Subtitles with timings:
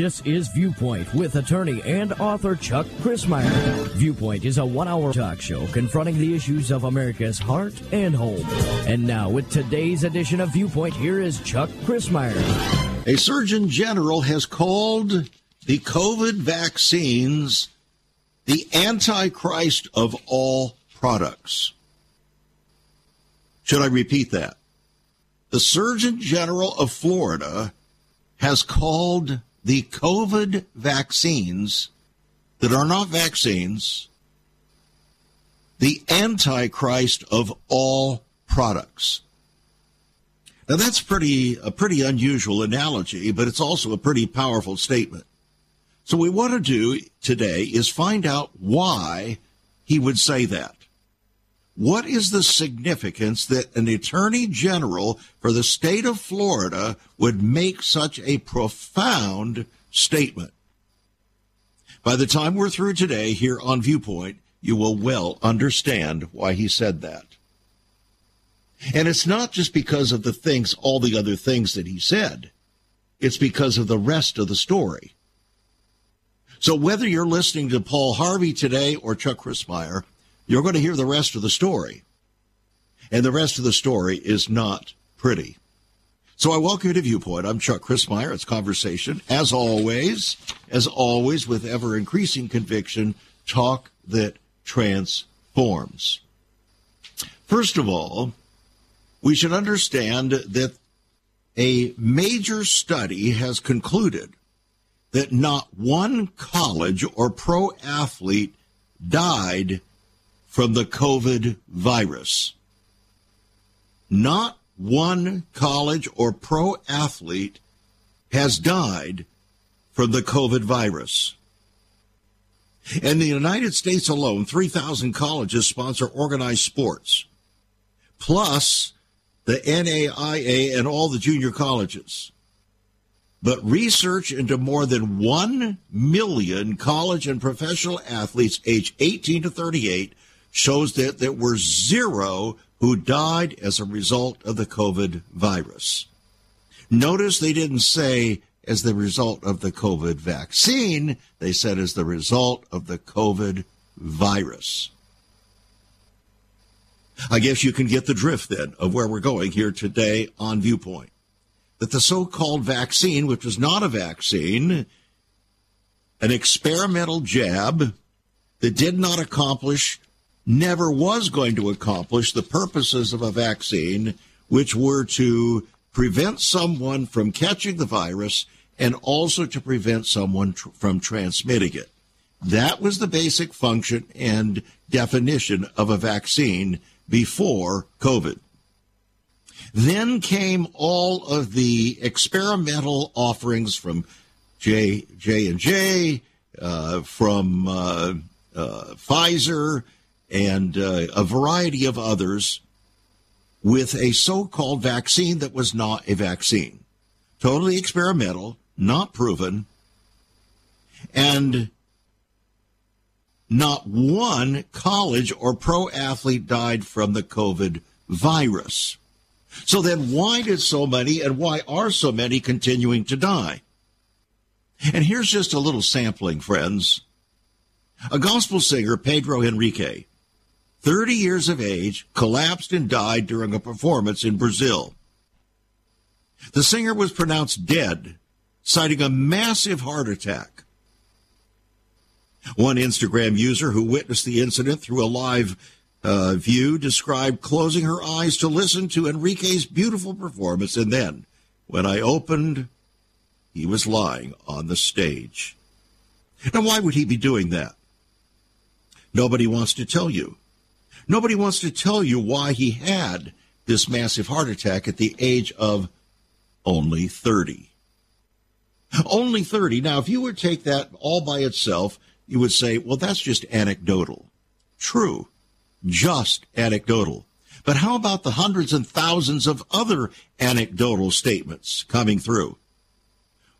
[0.00, 3.86] This is Viewpoint with attorney and author Chuck Crismier.
[3.96, 8.42] Viewpoint is a one hour talk show confronting the issues of America's heart and home.
[8.88, 12.34] And now, with today's edition of Viewpoint, here is Chuck Crismier.
[13.06, 15.10] A surgeon general has called
[15.66, 17.68] the COVID vaccines
[18.46, 21.74] the antichrist of all products.
[23.64, 24.56] Should I repeat that?
[25.50, 27.74] The Surgeon General of Florida
[28.38, 31.90] has called the COVID vaccines
[32.60, 34.08] that are not vaccines
[35.80, 39.22] the antichrist of all products.
[40.68, 45.24] Now that's pretty a pretty unusual analogy, but it's also a pretty powerful statement.
[46.04, 49.38] So what we want to do today is find out why
[49.84, 50.76] he would say that.
[51.80, 57.82] What is the significance that an attorney general for the state of Florida would make
[57.82, 60.52] such a profound statement?
[62.02, 66.68] By the time we're through today here on Viewpoint, you will well understand why he
[66.68, 67.24] said that.
[68.94, 72.50] And it's not just because of the things, all the other things that he said.
[73.20, 75.14] It's because of the rest of the story.
[76.58, 80.02] So whether you're listening to Paul Harvey today or Chuck Crismier,
[80.50, 82.02] you're going to hear the rest of the story.
[83.12, 85.56] And the rest of the story is not pretty.
[86.34, 87.46] So I welcome you to Viewpoint.
[87.46, 88.34] I'm Chuck Crismier.
[88.34, 90.36] It's conversation, as always,
[90.68, 93.14] as always, with ever increasing conviction,
[93.46, 96.18] talk that transforms.
[97.46, 98.32] First of all,
[99.22, 100.74] we should understand that
[101.56, 104.32] a major study has concluded
[105.12, 108.52] that not one college or pro athlete
[109.08, 109.80] died
[110.50, 112.54] from the COVID virus.
[114.10, 117.60] Not one college or pro athlete
[118.32, 119.24] has died
[119.92, 121.36] from the COVID virus.
[123.00, 127.26] In the United States alone, 3,000 colleges sponsor organized sports,
[128.18, 128.92] plus
[129.44, 132.32] the NAIA and all the junior colleges.
[133.40, 140.14] But research into more than 1 million college and professional athletes aged 18 to 38
[140.50, 146.06] shows that there were zero who died as a result of the COVID virus.
[146.90, 152.04] Notice they didn't say as the result of the COVID vaccine, they said as the
[152.04, 153.64] result of the COVID
[153.96, 154.90] virus.
[157.30, 160.60] I guess you can get the drift then of where we're going here today on
[160.60, 161.10] Viewpoint.
[161.78, 164.86] That the so called vaccine, which was not a vaccine,
[166.20, 167.94] an experimental jab
[168.60, 170.00] that did not accomplish,
[170.46, 174.14] never was going to accomplish the purposes of a vaccine,
[174.48, 178.46] which were to prevent someone from catching the virus
[178.78, 181.90] and also to prevent someone tr- from transmitting it.
[182.42, 188.38] That was the basic function and definition of a vaccine before COVID.
[189.74, 194.06] Then came all of the experimental offerings from
[194.58, 196.22] J J and J,
[196.60, 198.14] uh, from uh,
[198.56, 199.82] uh, Pfizer,
[200.30, 202.60] and uh, a variety of others
[203.62, 206.84] with a so-called vaccine that was not a vaccine,
[207.40, 209.66] totally experimental, not proven,
[211.12, 211.70] and
[213.48, 218.96] not one college or pro athlete died from the COVID virus.
[219.64, 223.62] So then why did so many and why are so many continuing to die?
[224.94, 227.02] And here's just a little sampling, friends.
[228.10, 230.06] A gospel singer, Pedro Henrique,
[230.82, 234.94] 30 years of age, collapsed and died during a performance in Brazil.
[236.52, 238.16] The singer was pronounced dead,
[238.62, 240.64] citing a massive heart attack.
[242.56, 245.56] One Instagram user who witnessed the incident through a live
[246.02, 251.26] uh, view described closing her eyes to listen to Enrique's beautiful performance, and then,
[251.66, 252.68] when I opened,
[253.52, 255.56] he was lying on the stage.
[256.54, 257.74] Now, why would he be doing that?
[259.12, 260.36] Nobody wants to tell you.
[261.10, 263.32] Nobody wants to tell you why he had
[263.66, 265.88] this massive heart attack at the age of
[266.64, 267.72] only 30.
[269.04, 269.80] Only 30.
[269.80, 271.98] Now, if you would take that all by itself,
[272.28, 274.26] you would say, well, that's just anecdotal.
[274.78, 275.26] True.
[275.84, 277.26] Just anecdotal.
[277.64, 282.56] But how about the hundreds and thousands of other anecdotal statements coming through?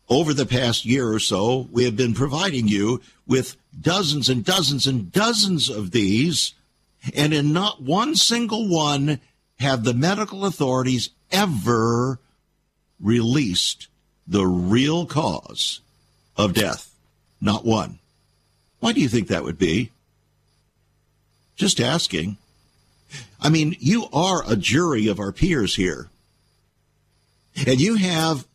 [0.07, 4.87] Over the past year or so, we have been providing you with dozens and dozens
[4.87, 6.53] and dozens of these
[7.15, 9.19] and in not one single one
[9.59, 12.19] have the medical authorities ever
[12.99, 13.87] released
[14.27, 15.81] the real cause
[16.37, 16.95] of death.
[17.39, 17.99] Not one.
[18.79, 19.91] Why do you think that would be?
[21.55, 22.37] Just asking.
[23.39, 26.09] I mean, you are a jury of our peers here.
[27.67, 28.47] And you have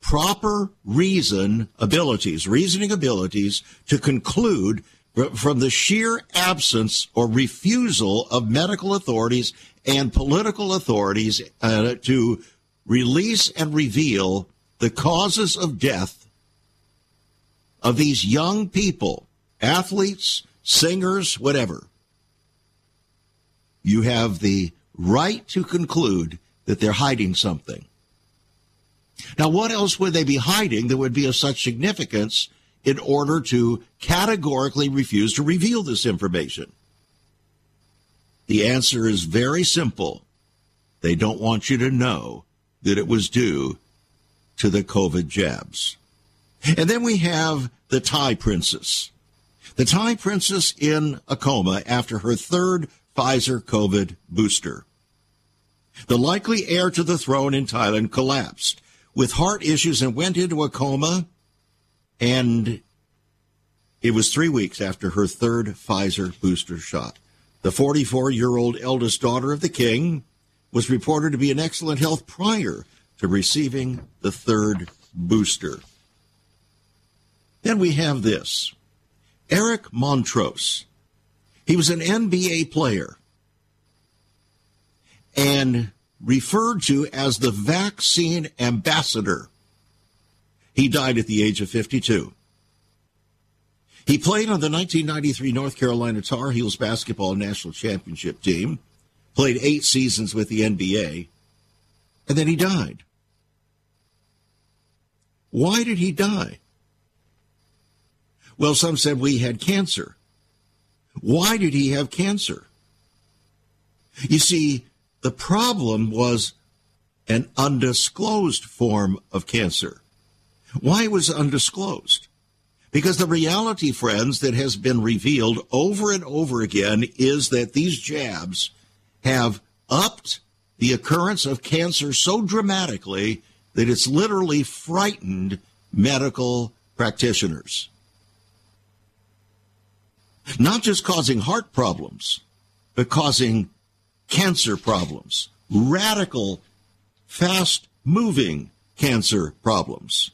[0.00, 4.84] proper reason abilities, reasoning abilities to conclude
[5.34, 9.52] from the sheer absence or refusal of medical authorities
[9.86, 12.42] and political authorities uh, to
[12.86, 16.26] release and reveal the causes of death
[17.82, 19.26] of these young people,
[19.60, 21.84] athletes, singers, whatever.
[23.82, 27.84] You have the right to conclude that they're hiding something.
[29.38, 32.48] Now, what else would they be hiding that would be of such significance
[32.84, 36.72] in order to categorically refuse to reveal this information?
[38.46, 40.22] The answer is very simple.
[41.00, 42.44] They don't want you to know
[42.82, 43.78] that it was due
[44.58, 45.96] to the COVID jabs.
[46.76, 49.10] And then we have the Thai princess.
[49.76, 54.84] The Thai princess in a coma after her third Pfizer COVID booster.
[56.06, 58.80] The likely heir to the throne in Thailand collapsed
[59.14, 61.26] with heart issues and went into a coma.
[62.20, 62.82] And
[64.02, 67.18] it was three weeks after her third Pfizer booster shot.
[67.62, 70.24] The 44 year old eldest daughter of the king
[70.72, 72.84] was reported to be in excellent health prior
[73.18, 75.80] to receiving the third booster.
[77.62, 78.74] Then we have this
[79.48, 80.84] Eric Montross.
[81.66, 83.16] He was an NBA player
[85.34, 89.48] and referred to as the vaccine ambassador.
[90.74, 92.32] He died at the age of 52.
[94.06, 98.80] He played on the 1993 North Carolina Tar Heels basketball national championship team,
[99.34, 101.28] played eight seasons with the NBA,
[102.28, 103.02] and then he died.
[105.50, 106.58] Why did he die?
[108.58, 110.16] Well, some said we had cancer.
[111.20, 112.66] Why did he have cancer?
[114.28, 114.84] You see,
[115.22, 116.52] the problem was
[117.28, 120.02] an undisclosed form of cancer.
[120.80, 122.28] Why was it undisclosed?
[122.90, 127.98] Because the reality, friends, that has been revealed over and over again is that these
[127.98, 128.70] jabs
[129.24, 130.40] have upped
[130.78, 133.42] the occurrence of cancer so dramatically
[133.74, 135.58] that it's literally frightened
[135.92, 137.88] medical practitioners.
[140.58, 142.40] Not just causing heart problems,
[142.94, 143.70] but causing
[144.28, 146.60] cancer problems, radical,
[147.26, 150.30] fast moving cancer problems.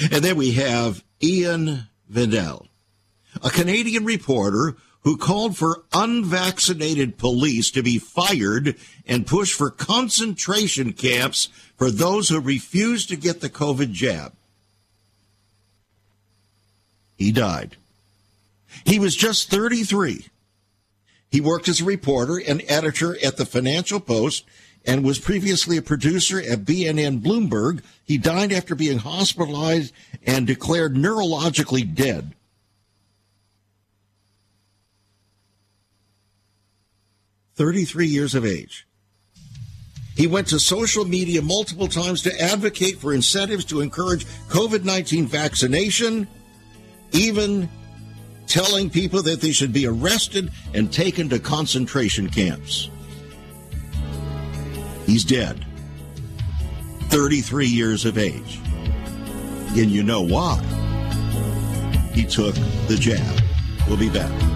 [0.00, 2.66] And then we have Ian Vidal,
[3.42, 8.76] a Canadian reporter who called for unvaccinated police to be fired
[9.06, 14.32] and push for concentration camps for those who refuse to get the COVID jab.
[17.16, 17.76] He died.
[18.84, 20.26] He was just 33
[21.30, 24.44] he worked as a reporter and editor at the Financial Post
[24.86, 27.82] and was previously a producer at BNN Bloomberg.
[28.04, 29.92] He died after being hospitalized
[30.24, 32.34] and declared neurologically dead.
[37.56, 38.86] Thirty-three years of age.
[40.14, 45.26] He went to social media multiple times to advocate for incentives to encourage COVID 19
[45.26, 46.28] vaccination,
[47.12, 47.68] even
[48.46, 52.90] telling people that they should be arrested and taken to concentration camps.
[55.06, 55.64] He's dead.
[57.10, 58.60] 33 years of age.
[59.76, 60.60] And you know why.
[62.12, 62.54] He took
[62.88, 63.40] the jab.
[63.86, 64.55] We'll be back.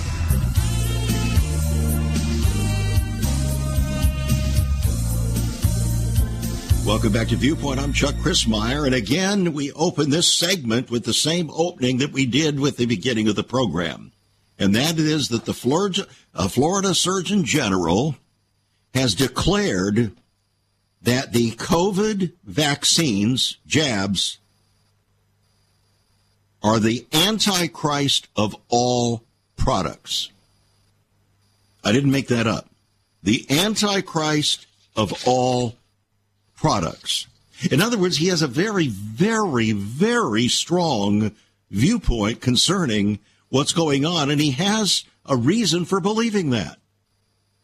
[6.85, 7.79] Welcome back to Viewpoint.
[7.79, 8.87] I'm Chuck Crismier.
[8.87, 12.87] And again, we open this segment with the same opening that we did with the
[12.87, 14.11] beginning of the program.
[14.57, 18.15] And that is that the Florida, uh, Florida Surgeon General
[18.95, 20.11] has declared
[21.03, 24.39] that the COVID vaccines, jabs,
[26.63, 29.23] are the antichrist of all
[29.55, 30.31] products.
[31.83, 32.69] I didn't make that up.
[33.21, 35.75] The antichrist of all
[36.61, 37.25] products.
[37.71, 41.31] In other words, he has a very, very, very strong
[41.71, 43.17] viewpoint concerning
[43.49, 46.77] what's going on, and he has a reason for believing that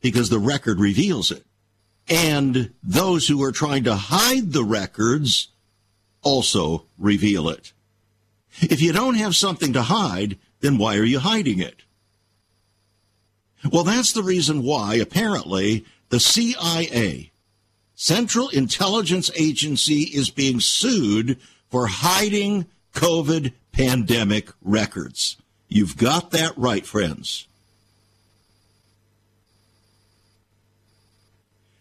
[0.02, 1.46] because the record reveals it.
[2.10, 5.50] And those who are trying to hide the records
[6.24, 7.74] also reveal it.
[8.62, 11.84] If you don't have something to hide, then why are you hiding it?
[13.72, 17.32] Well, that's the reason why, apparently, the CIA,
[18.00, 21.40] Central Intelligence Agency, is being sued
[21.72, 25.36] for hiding COVID pandemic records.
[25.68, 27.48] You've got that right, friends.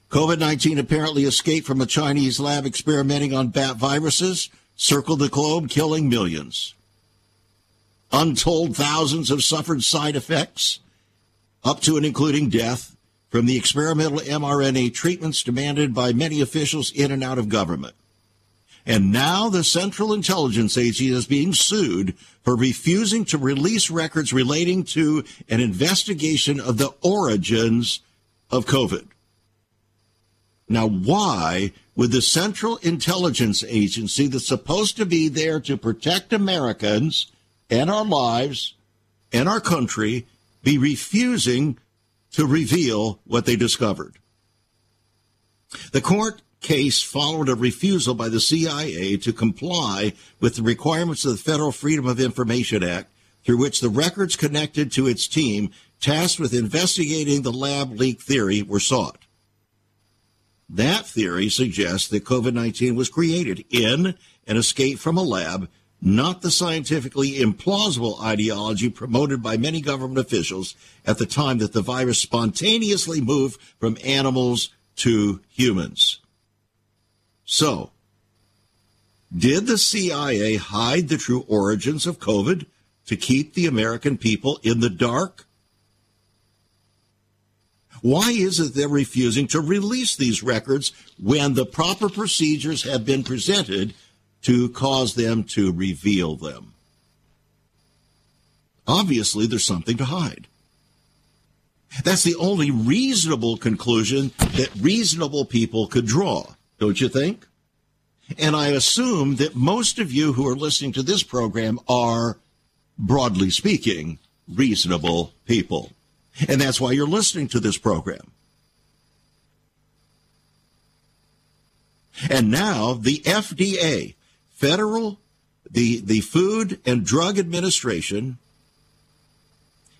[0.08, 5.68] COVID 19 apparently escaped from a Chinese lab experimenting on bat viruses, circled the globe,
[5.68, 6.74] killing millions.
[8.10, 10.80] Untold thousands have suffered side effects,
[11.62, 12.95] up to and including death,
[13.36, 17.94] from the experimental mRNA treatments demanded by many officials in and out of government.
[18.86, 24.84] And now the Central Intelligence Agency is being sued for refusing to release records relating
[24.84, 28.00] to an investigation of the origins
[28.50, 29.06] of COVID.
[30.66, 37.30] Now, why would the Central Intelligence Agency that's supposed to be there to protect Americans
[37.68, 38.72] and our lives
[39.30, 40.26] and our country
[40.62, 41.76] be refusing
[42.36, 44.18] to reveal what they discovered?
[45.92, 51.32] The court case followed a refusal by the CIA to comply with the requirements of
[51.32, 53.10] the Federal Freedom of Information Act,
[53.42, 58.62] through which the records connected to its team tasked with investigating the lab leak theory
[58.62, 59.24] were sought.
[60.68, 64.14] That theory suggests that COVID 19 was created in
[64.46, 70.74] and escaped from a lab, not the scientifically implausible ideology promoted by many government officials
[71.06, 76.20] at the time that the virus spontaneously moved from animals to humans.
[77.44, 77.90] So,
[79.36, 82.66] did the CIA hide the true origins of COVID
[83.06, 85.46] to keep the American people in the dark?
[88.02, 93.24] Why is it they're refusing to release these records when the proper procedures have been
[93.24, 93.94] presented
[94.42, 96.72] to cause them to reveal them?
[98.86, 100.46] Obviously, there's something to hide.
[102.04, 107.46] That's the only reasonable conclusion that reasonable people could draw, don't you think?
[108.38, 112.36] And I assume that most of you who are listening to this program are,
[112.98, 114.18] broadly speaking,
[114.52, 115.92] reasonable people.
[116.48, 118.32] And that's why you're listening to this program.
[122.30, 124.14] And now the FDA,
[124.56, 125.20] federal,
[125.70, 128.38] the, the Food and Drug Administration,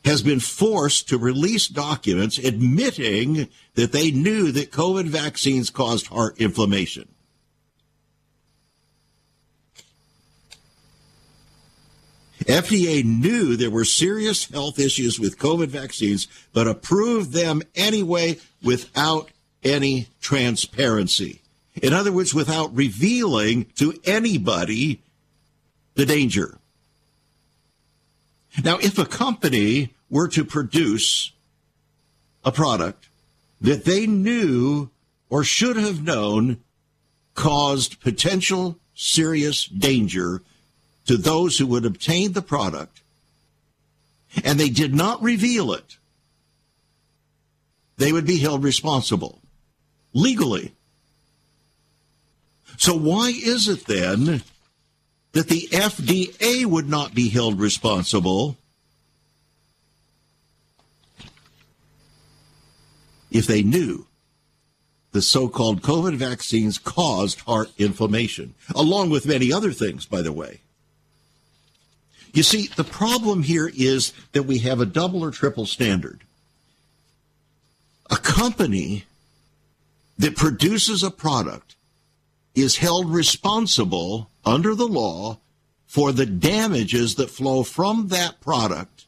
[0.05, 6.39] has been forced to release documents admitting that they knew that COVID vaccines caused heart
[6.39, 7.09] inflammation.
[12.45, 19.31] FDA knew there were serious health issues with COVID vaccines, but approved them anyway without
[19.65, 21.43] any transparency.
[21.83, 25.03] In other words, without revealing to anybody
[25.95, 26.59] the danger.
[28.65, 31.33] Now, if a company were to produce
[32.45, 33.09] a product
[33.61, 34.91] that they knew
[35.29, 36.63] or should have known
[37.35, 40.43] caused potential serious danger
[41.07, 43.03] to those who would obtain the product
[44.45, 45.99] and they did not reveal it,
[47.97, 49.41] they would be held responsible
[50.13, 50.73] legally.
[52.77, 54.43] So, why is it then
[55.33, 58.57] that the FDA would not be held responsible
[63.31, 64.07] if they knew
[65.13, 70.33] the so called COVID vaccines caused heart inflammation, along with many other things, by the
[70.33, 70.61] way?
[72.35, 76.23] You see, the problem here is that we have a double or triple standard.
[78.11, 79.05] A company
[80.19, 81.76] that produces a product
[82.57, 85.39] is held responsible under the law
[85.87, 89.05] for the damages that flow from that product,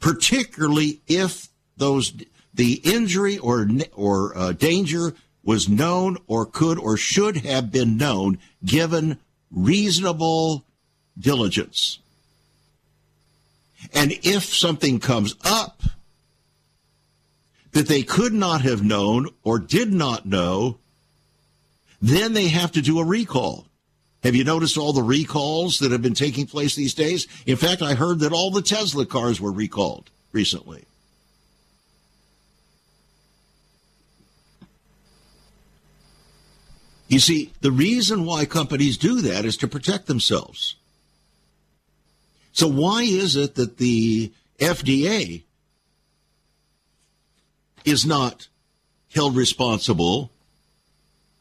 [0.00, 2.12] particularly if those
[2.52, 8.38] the injury or or uh, danger was known or could or should have been known
[8.64, 9.16] given
[9.50, 10.64] reasonable
[11.18, 12.00] diligence.
[13.94, 15.82] And if something comes up
[17.78, 20.78] that they could not have known or did not know,
[22.02, 23.66] then they have to do a recall.
[24.24, 27.28] Have you noticed all the recalls that have been taking place these days?
[27.46, 30.86] In fact, I heard that all the Tesla cars were recalled recently.
[37.06, 40.74] You see, the reason why companies do that is to protect themselves.
[42.50, 45.44] So why is it that the FDA
[47.88, 48.48] is not
[49.14, 50.30] held responsible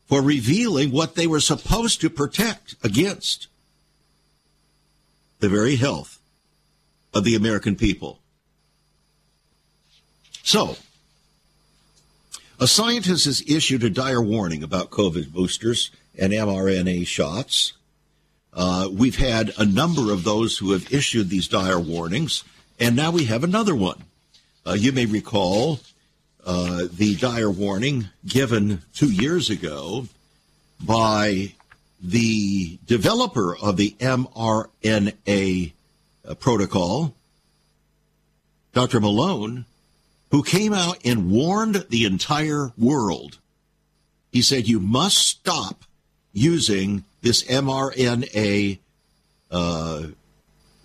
[0.06, 3.48] for revealing what they were supposed to protect against?
[5.40, 6.20] The very health
[7.14, 8.20] of the American people.
[10.44, 10.78] So,
[12.60, 17.74] a scientist has issued a dire warning about COVID boosters and mRNA shots.
[18.54, 22.44] Uh, we've had a number of those who have issued these dire warnings,
[22.80, 24.04] and now we have another one.
[24.66, 25.80] Uh, you may recall
[26.48, 30.08] uh, the dire warning given two years ago
[30.82, 31.52] by
[32.02, 35.74] the developer of the mRNA
[36.26, 37.14] uh, protocol,
[38.74, 39.02] Dr.
[39.02, 39.66] Malone,
[40.32, 43.40] who came out and warned the entire world.
[44.32, 45.84] He said, You must stop
[46.32, 48.80] using this mRNA
[49.52, 50.04] uh,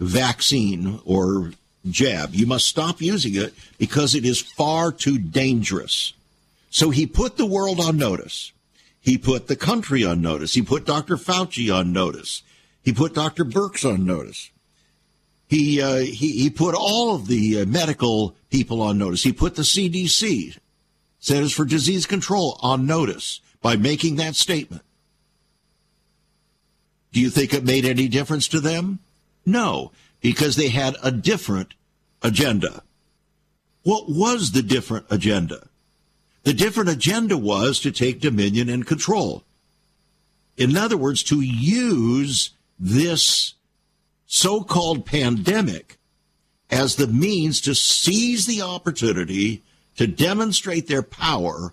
[0.00, 1.52] vaccine or
[1.88, 2.34] jab.
[2.34, 6.14] You must stop using it because it is far too dangerous.
[6.70, 8.52] So he put the world on notice.
[9.00, 10.54] He put the country on notice.
[10.54, 11.16] He put Dr.
[11.16, 12.42] Fauci on notice.
[12.84, 13.44] He put Dr.
[13.44, 14.50] Birx on notice.
[15.48, 19.22] He, uh, he, he put all of the uh, medical people on notice.
[19.22, 20.56] He put the CDC,
[21.18, 24.82] Centers for Disease Control, on notice by making that statement.
[27.12, 29.00] Do you think it made any difference to them?
[29.44, 31.74] No, because they had a different
[32.22, 32.82] agenda.
[33.82, 35.68] What was the different agenda?
[36.44, 39.44] The different agenda was to take dominion and control.
[40.56, 43.54] In other words, to use this
[44.26, 45.98] so called pandemic
[46.70, 49.62] as the means to seize the opportunity
[49.96, 51.72] to demonstrate their power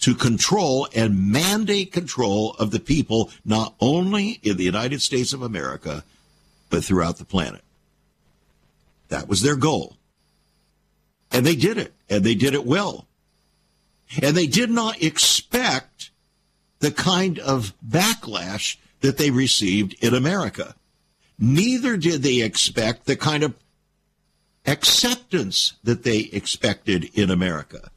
[0.00, 5.42] to control and mandate control of the people, not only in the United States of
[5.42, 6.04] America,
[6.70, 7.62] but throughout the planet.
[9.08, 9.96] That was their goal.
[11.32, 13.06] And they did it, and they did it well.
[14.22, 16.10] And they did not expect
[16.78, 20.74] the kind of backlash that they received in America.
[21.38, 23.54] Neither did they expect the kind of
[24.66, 27.90] acceptance that they expected in America.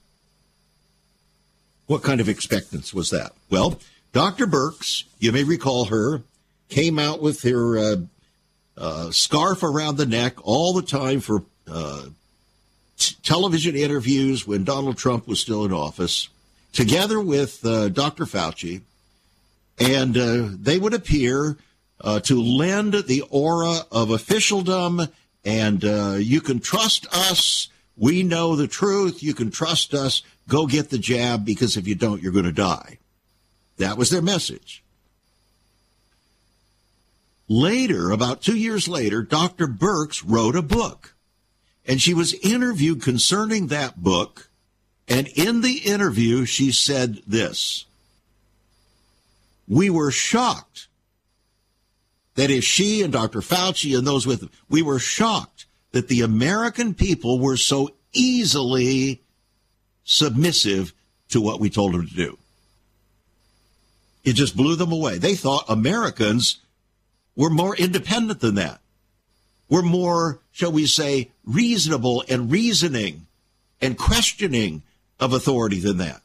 [1.88, 3.32] What kind of expectance was that?
[3.50, 3.80] Well,
[4.12, 4.46] Dr.
[4.46, 6.22] Birx, you may recall her,
[6.70, 7.96] came out with her uh,
[8.80, 12.06] uh, scarf around the neck all the time for uh,
[12.98, 16.30] t- television interviews when Donald Trump was still in office,
[16.72, 18.24] together with uh, Dr.
[18.24, 18.82] Fauci,
[19.80, 21.58] and uh, they would appear
[22.02, 25.02] uh, to lend the aura of officialdom
[25.44, 25.84] and
[26.24, 27.70] you can trust us.
[27.98, 29.22] We know the truth.
[29.22, 30.22] You can trust us.
[30.48, 32.98] Go get the jab because if you don't, you're going to die.
[33.78, 34.84] That was their message.
[37.50, 39.68] Later, about two years later, Dr.
[39.68, 41.16] Birx wrote a book
[41.86, 44.50] and she was interviewed concerning that book.
[45.08, 47.86] And in the interview, she said this
[49.68, 50.88] We were shocked
[52.36, 53.42] that is, she and Dr.
[53.42, 59.22] Fauci and those with them, we were shocked that the American people were so easily
[60.06, 60.94] submissive
[61.30, 62.38] to what we told them to do.
[64.24, 65.18] It just blew them away.
[65.18, 66.60] They thought Americans
[67.36, 68.80] were more independent than that.
[69.70, 73.28] We're more, shall we say, reasonable and reasoning
[73.82, 74.82] and questioning
[75.20, 76.22] of authority than that.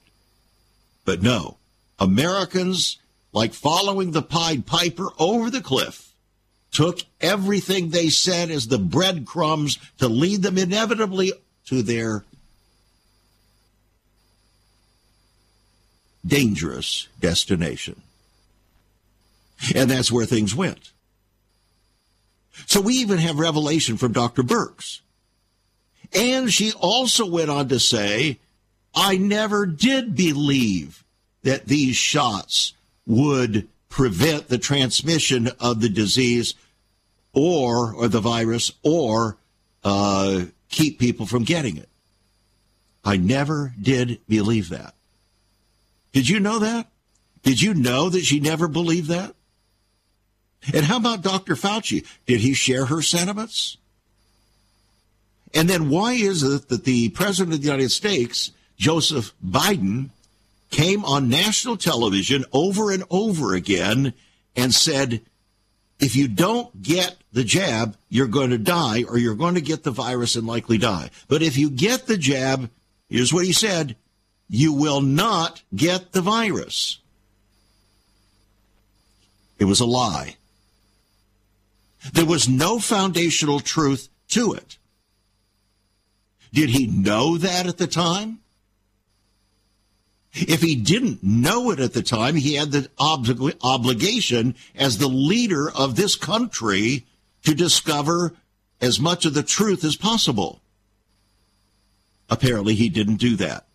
[1.04, 1.58] But no,
[1.98, 2.98] Americans
[3.34, 6.12] like following the Pied Piper over the cliff,
[6.70, 11.32] took everything they said as the breadcrumbs to lead them inevitably
[11.66, 12.24] to their
[16.24, 18.00] dangerous destination.
[19.74, 20.90] And that's where things went.
[22.66, 24.42] So we even have revelation from Dr.
[24.42, 25.00] Birx.
[26.14, 28.38] And she also went on to say,
[28.94, 31.04] I never did believe
[31.42, 32.74] that these shots
[33.06, 36.54] would prevent the transmission of the disease
[37.32, 39.36] or or the virus or
[39.82, 41.88] uh, keep people from getting it.
[43.04, 44.94] I never did believe that.
[46.12, 46.88] Did you know that?
[47.42, 49.34] Did you know that she never believed that?
[50.72, 51.54] And how about Dr.
[51.54, 52.06] Fauci?
[52.26, 53.76] Did he share her sentiments?
[55.52, 60.10] And then why is it that the President of the United States, Joseph Biden,
[60.70, 64.12] came on national television over and over again
[64.56, 65.20] and said,
[66.00, 69.84] if you don't get the jab, you're going to die or you're going to get
[69.84, 71.10] the virus and likely die.
[71.28, 72.68] But if you get the jab,
[73.08, 73.94] here's what he said,
[74.48, 76.98] you will not get the virus.
[79.58, 80.36] It was a lie.
[82.12, 84.78] There was no foundational truth to it.
[86.52, 88.40] Did he know that at the time?
[90.32, 95.08] If he didn't know it at the time, he had the ob- obligation as the
[95.08, 97.06] leader of this country
[97.44, 98.34] to discover
[98.80, 100.60] as much of the truth as possible.
[102.28, 103.66] Apparently, he didn't do that.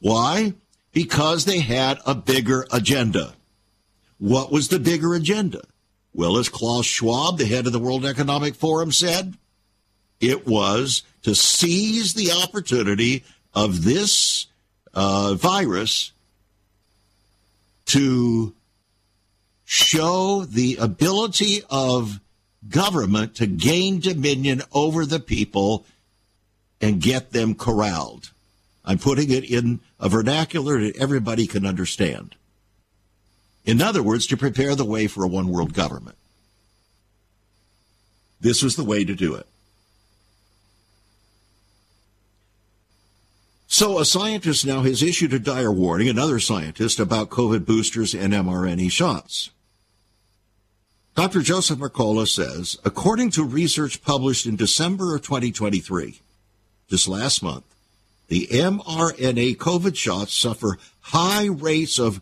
[0.00, 0.54] Why?
[0.92, 3.34] Because they had a bigger agenda.
[4.18, 5.62] What was the bigger agenda?
[6.14, 9.34] Well, as Klaus Schwab, the head of the World Economic Forum, said,
[10.20, 14.46] it was to seize the opportunity of this
[14.94, 16.12] uh, virus
[17.86, 18.54] to
[19.64, 22.20] show the ability of
[22.68, 25.84] government to gain dominion over the people
[26.80, 28.30] and get them corralled.
[28.84, 32.34] I'm putting it in a vernacular that everybody can understand.
[33.64, 36.16] In other words, to prepare the way for a one world government.
[38.40, 39.46] This was the way to do it.
[43.68, 48.34] So, a scientist now has issued a dire warning, another scientist, about COVID boosters and
[48.34, 49.50] mRNA shots.
[51.14, 51.40] Dr.
[51.40, 56.20] Joseph Mercola says, according to research published in December of 2023,
[56.88, 57.64] just last month,
[58.28, 62.20] the mRNA COVID shots suffer high rates of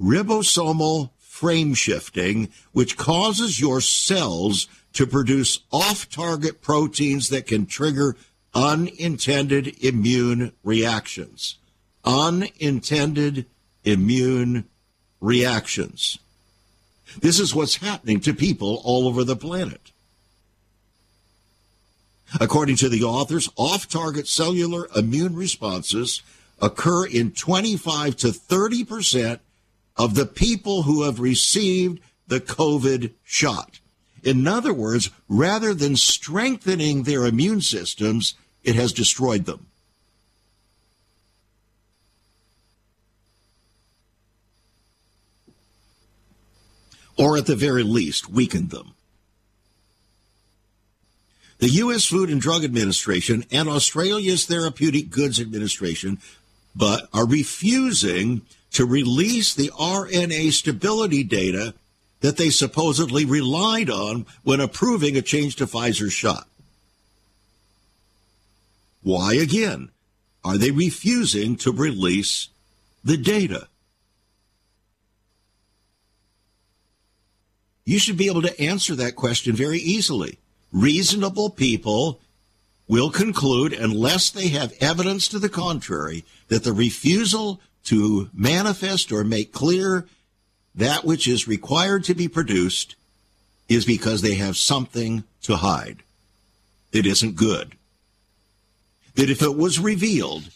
[0.00, 8.16] ribosomal frame shifting, which causes your cells to produce off target proteins that can trigger
[8.54, 11.56] unintended immune reactions.
[12.04, 13.46] Unintended
[13.84, 14.64] immune
[15.20, 16.18] reactions.
[17.20, 19.92] This is what's happening to people all over the planet.
[22.40, 26.22] According to the authors, off target cellular immune responses
[26.60, 29.40] occur in 25 to 30 percent
[29.98, 33.80] of the people who have received the COVID shot.
[34.22, 39.66] In other words, rather than strengthening their immune systems, it has destroyed them.
[47.16, 48.94] Or at the very least, weakened them.
[51.58, 52.04] The U.S.
[52.04, 56.18] Food and Drug Administration and Australia's Therapeutic Goods Administration
[56.76, 61.74] but are refusing to release the RNA stability data
[62.20, 66.48] that they supposedly relied on when approving a change to Pfizer's shot.
[69.02, 69.90] Why again
[70.44, 72.48] are they refusing to release
[73.04, 73.68] the data?
[77.84, 80.38] You should be able to answer that question very easily.
[80.72, 82.20] Reasonable people
[82.86, 89.24] will conclude, unless they have evidence to the contrary, that the refusal to manifest or
[89.24, 90.06] make clear
[90.74, 92.94] that which is required to be produced
[93.68, 96.02] is because they have something to hide.
[96.92, 97.72] It isn't good
[99.14, 100.48] that if it was revealed,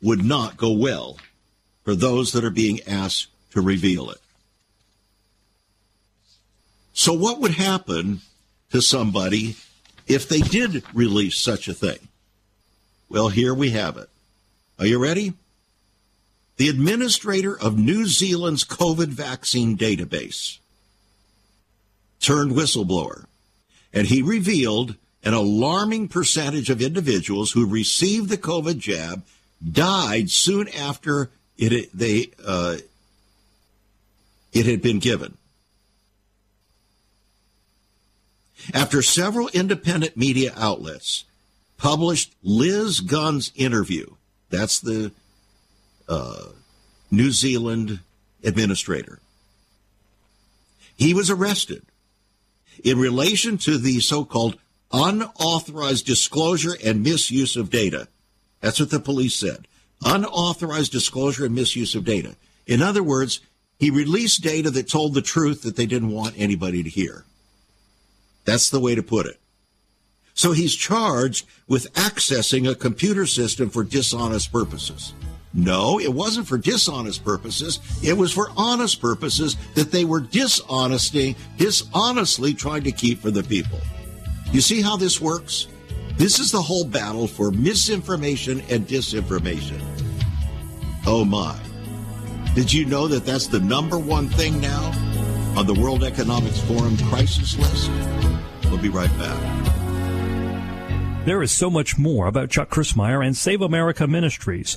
[0.00, 1.16] would not go well
[1.84, 4.20] for those that are being asked to reveal it.
[6.92, 8.20] So, what would happen
[8.70, 9.56] to somebody
[10.06, 11.98] if they did release such a thing?
[13.08, 14.08] Well, here we have it.
[14.78, 15.32] Are you ready?
[16.62, 20.58] The administrator of New Zealand's COVID vaccine database
[22.20, 23.24] turned whistleblower,
[23.92, 24.94] and he revealed
[25.24, 29.24] an alarming percentage of individuals who received the COVID jab
[29.72, 32.76] died soon after it they uh,
[34.52, 35.36] it had been given.
[38.72, 41.24] After several independent media outlets
[41.76, 44.06] published Liz Gunn's interview,
[44.48, 45.10] that's the
[46.08, 46.48] uh,
[47.10, 48.00] New Zealand
[48.42, 49.20] administrator,
[50.96, 51.82] he was arrested
[52.84, 54.58] in relation to the so-called
[54.92, 58.08] unauthorized disclosure and misuse of data.
[58.60, 59.66] That's what the police said.
[60.04, 62.36] Unauthorized disclosure and misuse of data.
[62.66, 63.40] In other words,
[63.78, 67.24] he released data that told the truth that they didn't want anybody to hear.
[68.44, 69.40] That's the way to put it.
[70.34, 75.12] So he's charged with accessing a computer system for dishonest purposes.
[75.54, 77.78] No, it wasn't for dishonest purposes.
[78.02, 83.42] It was for honest purposes that they were dishonesting, dishonestly trying to keep for the
[83.42, 83.78] people.
[84.50, 85.68] You see how this works?
[86.16, 89.80] This is the whole battle for misinformation and disinformation.
[91.06, 91.58] Oh my.
[92.54, 94.92] Did you know that that's the number one thing now
[95.56, 97.90] on the World Economics Forum crisis list?
[98.64, 99.38] We'll be right back.
[101.26, 104.76] There is so much more about Chuck Crismier and Save America Ministries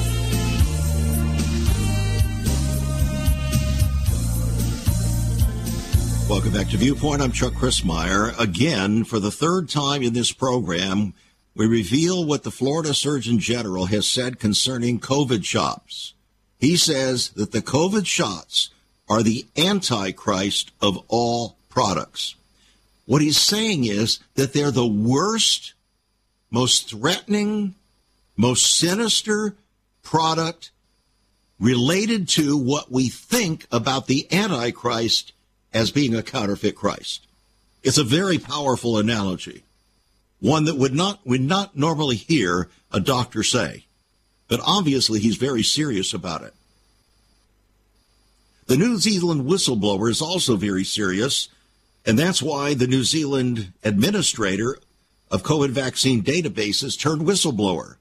[6.31, 7.21] Welcome back to Viewpoint.
[7.21, 8.39] I'm Chuck Crismier.
[8.39, 11.13] Again, for the third time in this program,
[11.55, 16.13] we reveal what the Florida Surgeon General has said concerning COVID shots.
[16.57, 18.69] He says that the COVID shots
[19.09, 22.35] are the antichrist of all products.
[23.05, 25.73] What he's saying is that they're the worst,
[26.49, 27.75] most threatening,
[28.37, 29.57] most sinister
[30.01, 30.71] product
[31.59, 35.33] related to what we think about the Antichrist
[35.73, 37.25] as being a counterfeit Christ.
[37.83, 39.63] It's a very powerful analogy,
[40.39, 43.85] one that would not would not normally hear a doctor say,
[44.47, 46.53] but obviously he's very serious about it.
[48.67, 51.49] The New Zealand whistleblower is also very serious,
[52.05, 54.77] and that's why the New Zealand administrator
[55.31, 57.95] of COVID vaccine databases turned whistleblower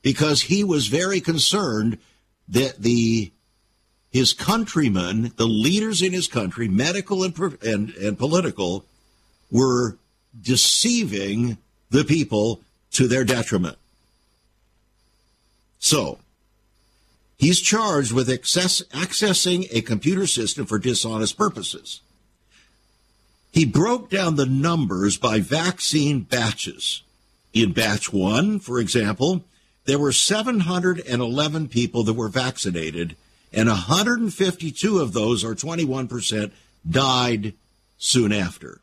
[0.00, 1.98] because he was very concerned
[2.48, 3.32] that the
[4.12, 8.84] his countrymen, the leaders in his country, medical and, and, and political,
[9.50, 9.96] were
[10.38, 11.56] deceiving
[11.90, 13.78] the people to their detriment.
[15.78, 16.18] So,
[17.38, 22.02] he's charged with access, accessing a computer system for dishonest purposes.
[23.50, 27.02] He broke down the numbers by vaccine batches.
[27.52, 29.44] In batch one, for example,
[29.84, 33.16] there were 711 people that were vaccinated
[33.52, 36.52] and 152 of those, or 21%,
[36.88, 37.54] died
[37.98, 38.80] soon after.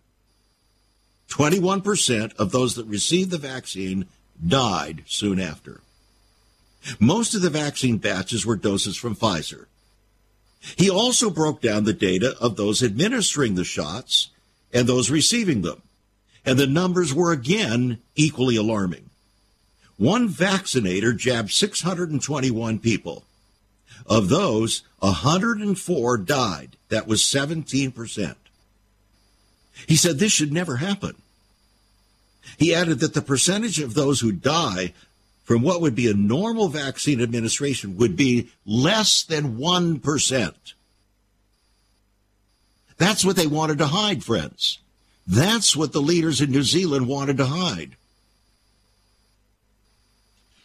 [1.30, 4.06] 21% of those that received the vaccine
[4.46, 5.82] died soon after.
[7.00, 9.66] Most of the vaccine batches were doses from Pfizer.
[10.76, 14.30] He also broke down the data of those administering the shots
[14.74, 15.82] and those receiving them.
[16.46, 19.10] And the numbers were again equally alarming.
[19.98, 23.24] One vaccinator jabbed 621 people.
[24.06, 26.76] Of those, 104 died.
[26.90, 28.36] That was 17%.
[29.88, 31.16] He said this should never happen.
[32.58, 34.94] He added that the percentage of those who die
[35.44, 40.54] from what would be a normal vaccine administration would be less than 1%.
[42.98, 44.80] That's what they wanted to hide, friends.
[45.26, 47.96] That's what the leaders in New Zealand wanted to hide.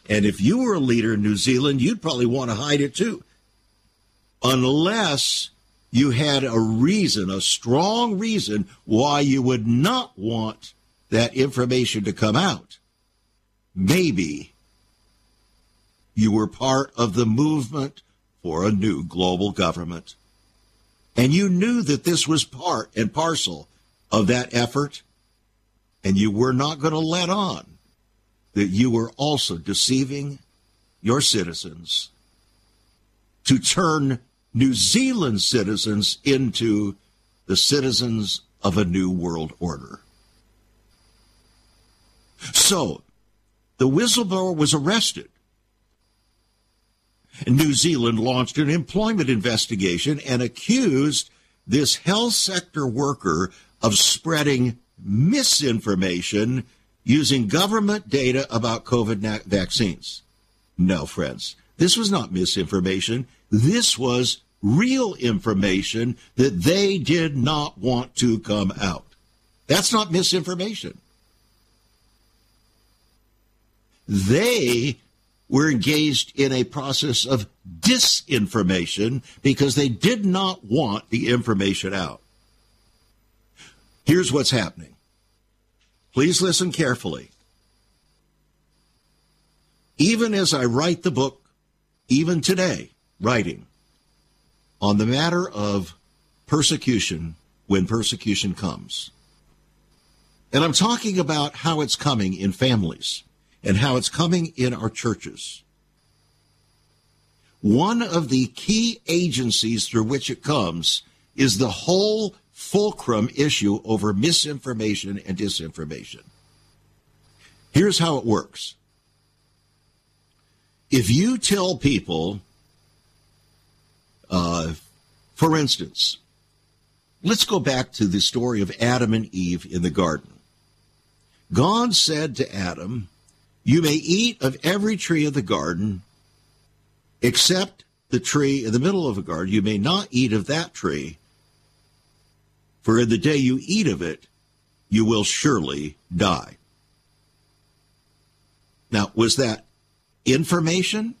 [0.09, 2.93] And if you were a leader in New Zealand, you'd probably want to hide it
[2.93, 3.23] too
[4.45, 5.49] unless
[5.91, 10.73] you had a reason, a strong reason why you would not want
[11.09, 12.77] that information to come out.
[13.73, 14.53] Maybe
[16.13, 18.01] you were part of the movement
[18.43, 20.15] for a new global government.
[21.17, 23.67] And you knew that this was part and parcel
[24.11, 25.01] of that effort,
[26.03, 27.65] and you were not going to let on
[28.53, 30.39] that you were also deceiving
[31.01, 32.09] your citizens
[33.45, 34.19] to turn
[34.55, 36.95] New Zealand citizens into
[37.45, 39.99] the citizens of a new world order.
[42.53, 43.03] So,
[43.77, 45.27] the whistleblower was arrested.
[47.45, 51.29] New Zealand launched an employment investigation and accused
[51.67, 56.63] this health sector worker of spreading misinformation
[57.03, 60.21] using government data about COVID vaccines.
[60.77, 63.27] No, friends, this was not misinformation.
[63.51, 69.05] This was real information that they did not want to come out.
[69.67, 70.97] That's not misinformation.
[74.07, 74.97] They
[75.47, 77.47] were engaged in a process of
[77.79, 82.21] disinformation because they did not want the information out.
[84.05, 84.95] Here's what's happening.
[86.13, 87.29] Please listen carefully.
[89.97, 91.41] Even as I write the book,
[92.07, 93.65] even today, writing,
[94.81, 95.95] on the matter of
[96.45, 97.35] persecution
[97.67, 99.11] when persecution comes.
[100.53, 103.23] And I'm talking about how it's coming in families
[103.63, 105.63] and how it's coming in our churches.
[107.61, 111.01] One of the key agencies through which it comes
[111.35, 116.23] is the whole fulcrum issue over misinformation and disinformation.
[117.71, 118.75] Here's how it works.
[120.89, 122.39] If you tell people,
[124.29, 124.73] uh,
[125.35, 126.17] for instance,
[127.23, 130.33] let's go back to the story of Adam and Eve in the garden.
[131.53, 133.09] God said to Adam,
[133.63, 136.01] You may eat of every tree of the garden
[137.21, 139.53] except the tree in the middle of the garden.
[139.53, 141.17] You may not eat of that tree,
[142.81, 144.27] for in the day you eat of it,
[144.89, 146.57] you will surely die.
[148.91, 149.65] Now, was that
[150.23, 151.15] information?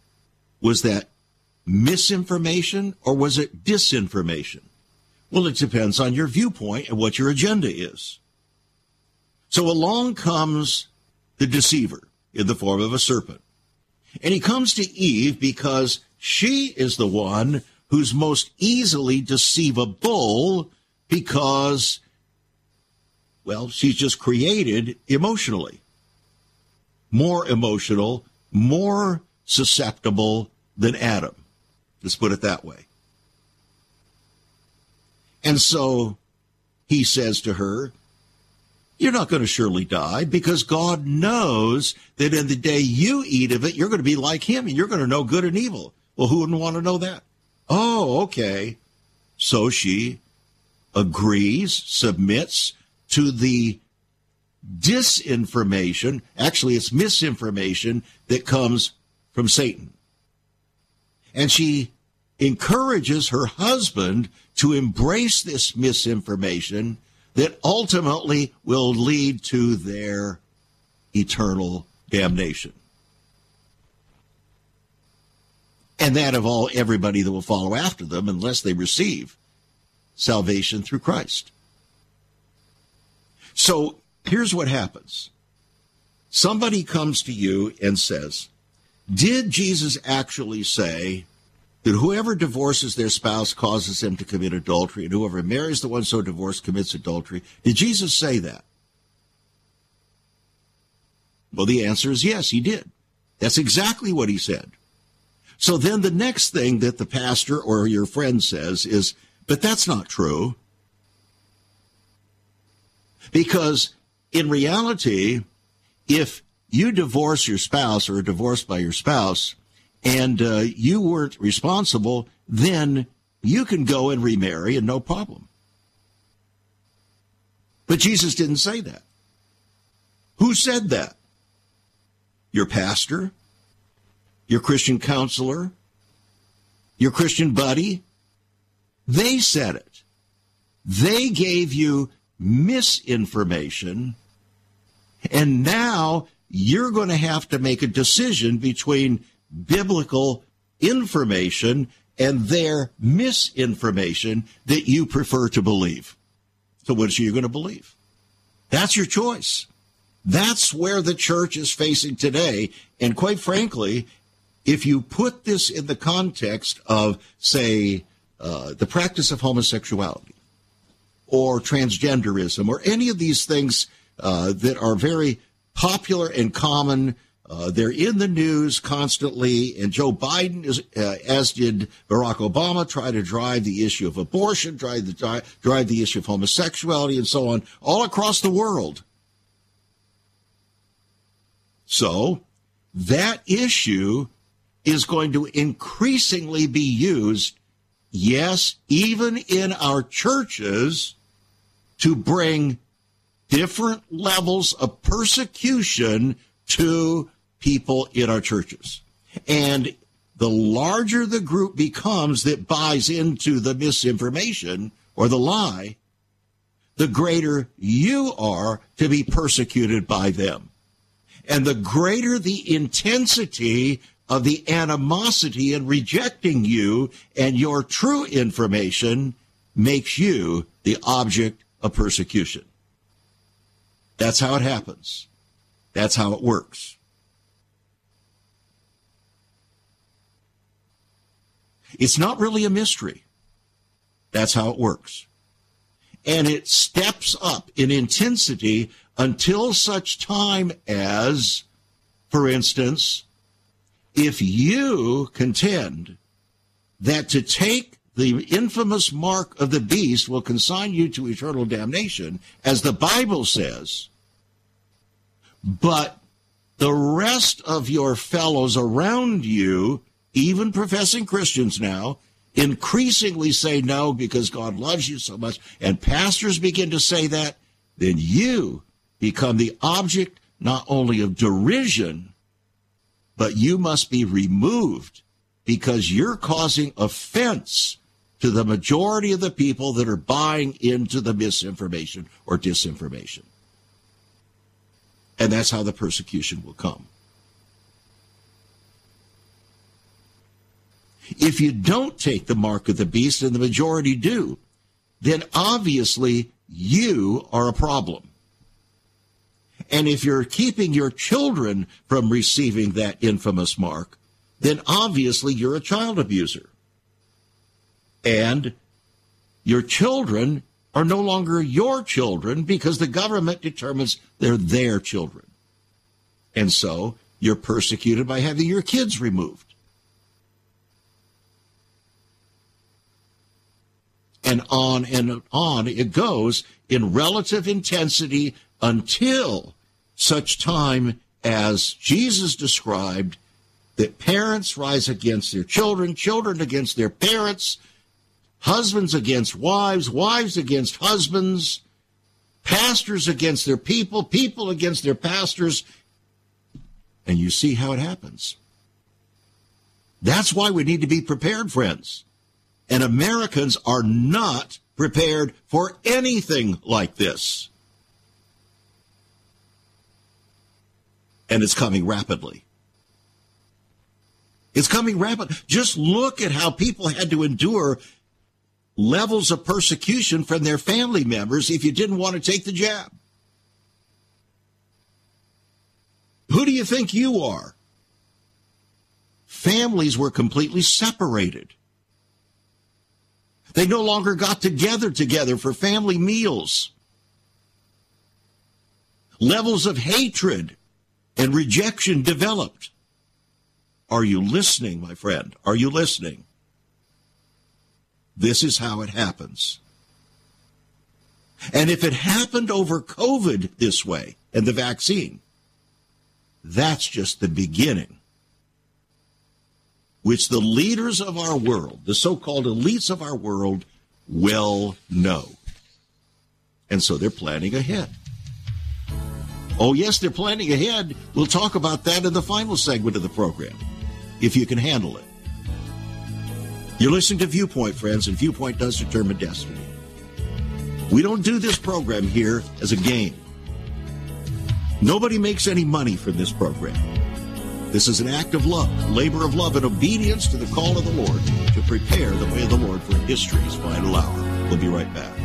[0.61, 1.09] Was that
[1.65, 2.95] misinformation?
[3.03, 4.61] Or was it disinformation?
[5.31, 8.19] Well, it depends on your viewpoint and what your agenda is.
[9.49, 10.87] So along comes
[11.37, 12.01] the deceiver
[12.33, 13.41] in the form of a serpent.
[14.21, 20.71] And he comes to Eve because she is the one who's most easily deceivable
[21.07, 21.99] because,
[23.43, 25.81] well, she's just created emotionally.
[27.11, 31.35] More emotional, more susceptible than Adam.
[32.05, 32.85] Let's put it that way.
[35.43, 36.17] And so
[36.85, 37.93] he says to her,
[38.99, 43.51] You're not going to surely die because God knows that in the day you eat
[43.51, 45.57] of it, you're going to be like him and you're going to know good and
[45.57, 45.95] evil.
[46.15, 47.23] Well, who wouldn't want to know that?
[47.67, 48.77] Oh, okay.
[49.37, 50.19] So she
[50.93, 52.73] agrees, submits
[53.09, 53.79] to the
[54.79, 58.91] disinformation, actually, it's misinformation that comes
[59.33, 59.91] from Satan.
[61.35, 61.91] And she
[62.39, 66.97] encourages her husband to embrace this misinformation
[67.35, 70.39] that ultimately will lead to their
[71.13, 72.73] eternal damnation.
[75.99, 79.37] And that of all everybody that will follow after them unless they receive
[80.15, 81.51] salvation through Christ.
[83.53, 85.29] So here's what happens.
[86.29, 88.49] Somebody comes to you and says,
[89.13, 91.25] Did Jesus actually say
[91.85, 96.03] that whoever divorces their spouse causes them to commit adultery, and whoever marries the one
[96.03, 97.43] so divorced commits adultery?
[97.61, 98.65] Did Jesus say that?
[101.53, 102.89] Well, the answer is yes, he did.
[103.37, 104.71] That's exactly what he said.
[105.59, 109.13] So then the next thing that the pastor or your friend says is,
[109.45, 110.55] but that's not true.
[113.31, 113.93] Because
[114.31, 115.41] in reality,
[116.07, 119.53] if you divorce your spouse or are divorced by your spouse
[120.05, 123.07] and uh, you weren't responsible, then
[123.41, 125.49] you can go and remarry and no problem.
[127.87, 129.01] But Jesus didn't say that.
[130.37, 131.15] Who said that?
[132.51, 133.31] Your pastor?
[134.47, 135.71] Your Christian counselor?
[136.97, 138.03] Your Christian buddy?
[139.07, 140.03] They said it.
[140.85, 144.15] They gave you misinformation,
[145.31, 149.23] and now you're going to have to make a decision between
[149.65, 150.43] biblical
[150.79, 151.87] information
[152.17, 156.15] and their misinformation that you prefer to believe.
[156.83, 157.95] So, which are you going to believe?
[158.69, 159.67] That's your choice.
[160.23, 162.71] That's where the church is facing today.
[162.99, 164.07] And quite frankly,
[164.65, 168.05] if you put this in the context of, say,
[168.39, 170.33] uh, the practice of homosexuality
[171.27, 173.87] or transgenderism or any of these things
[174.19, 175.39] uh, that are very
[175.73, 177.15] popular and common.
[177.47, 182.89] Uh, they're in the news constantly, and Joe Biden, is, uh, as did Barack Obama,
[182.89, 187.27] try to drive the issue of abortion, drive the drive the issue of homosexuality, and
[187.27, 189.03] so on, all across the world.
[191.85, 192.41] So
[192.95, 194.27] that issue
[194.83, 197.59] is going to increasingly be used
[198.09, 201.13] yes, even in our churches,
[201.99, 202.79] to bring
[203.49, 207.29] different levels of persecution to
[207.65, 209.01] people in our churches.
[209.47, 209.95] And
[210.37, 215.95] the larger the group becomes that buys into the misinformation or the lie,
[216.95, 220.69] the greater you are to be persecuted by them.
[221.49, 223.99] And the greater the intensity
[224.29, 229.33] of the animosity in rejecting you and your true information
[229.75, 232.65] makes you the object of persecution.
[234.17, 235.27] That's how it happens.
[235.93, 236.97] That's how it works.
[241.99, 243.23] It's not really a mystery.
[244.31, 245.27] That's how it works.
[246.25, 251.63] And it steps up in intensity until such time as
[252.35, 253.23] for instance,
[254.13, 256.17] if you contend
[256.99, 262.41] that to take the infamous mark of the beast will consign you to eternal damnation,
[262.65, 264.09] as the Bible says,
[265.63, 266.17] but
[266.77, 270.01] the rest of your fellows around you,
[270.35, 272.19] even professing Christians now,
[272.53, 277.57] increasingly say no because God loves you so much, and pastors begin to say that,
[277.97, 278.83] then you
[279.19, 282.33] become the object not only of derision,
[283.37, 285.21] but you must be removed
[285.63, 287.97] because you're causing offense
[288.39, 293.43] to the majority of the people that are buying into the misinformation or disinformation.
[295.39, 297.07] And that's how the persecution will come.
[301.37, 304.57] If you don't take the mark of the beast, and the majority do,
[305.21, 308.29] then obviously you are a problem.
[309.91, 314.17] And if you're keeping your children from receiving that infamous mark,
[314.59, 316.69] then obviously you're a child abuser.
[318.23, 318.73] And
[319.63, 320.63] your children
[320.93, 325.45] are no longer your children because the government determines they're their children.
[326.55, 329.64] And so you're persecuted by having your kids removed.
[334.45, 339.73] And on and on it goes in relative intensity until
[340.15, 343.37] such time as Jesus described
[343.95, 347.77] that parents rise against their children, children against their parents,
[348.59, 351.81] husbands against wives, wives against husbands,
[352.63, 355.83] pastors against their people, people against their pastors.
[357.25, 358.57] And you see how it happens.
[360.21, 362.23] That's why we need to be prepared, friends.
[362.89, 367.69] And Americans are not prepared for anything like this.
[371.49, 372.63] And it's coming rapidly.
[374.73, 375.51] It's coming rapid.
[375.67, 377.99] Just look at how people had to endure
[378.97, 383.11] levels of persecution from their family members if you didn't want to take the jab.
[386.51, 387.75] Who do you think you are?
[389.45, 391.73] Families were completely separated.
[393.75, 396.91] They no longer got together together for family meals.
[399.39, 400.77] Levels of hatred
[401.35, 402.89] and rejection developed.
[404.09, 405.53] Are you listening, my friend?
[405.65, 406.45] Are you listening?
[408.37, 409.79] This is how it happens.
[411.73, 415.41] And if it happened over COVID this way and the vaccine,
[416.63, 418.19] that's just the beginning,
[420.25, 423.85] which the leaders of our world, the so called elites of our world,
[424.27, 425.47] will know.
[426.89, 428.09] And so they're planning ahead.
[429.79, 431.15] Oh, yes, they're planning ahead.
[431.35, 433.77] We'll talk about that in the final segment of the program,
[434.41, 435.25] if you can handle it.
[436.97, 439.79] You're listening to Viewpoint, friends, and Viewpoint does determine destiny.
[441.11, 443.35] We don't do this program here as a game.
[445.03, 447.14] Nobody makes any money from this program.
[447.95, 451.05] This is an act of love, labor of love, and obedience to the call of
[451.05, 451.41] the Lord
[451.75, 454.67] to prepare the way of the Lord for history's final hour.
[454.67, 455.44] We'll be right back.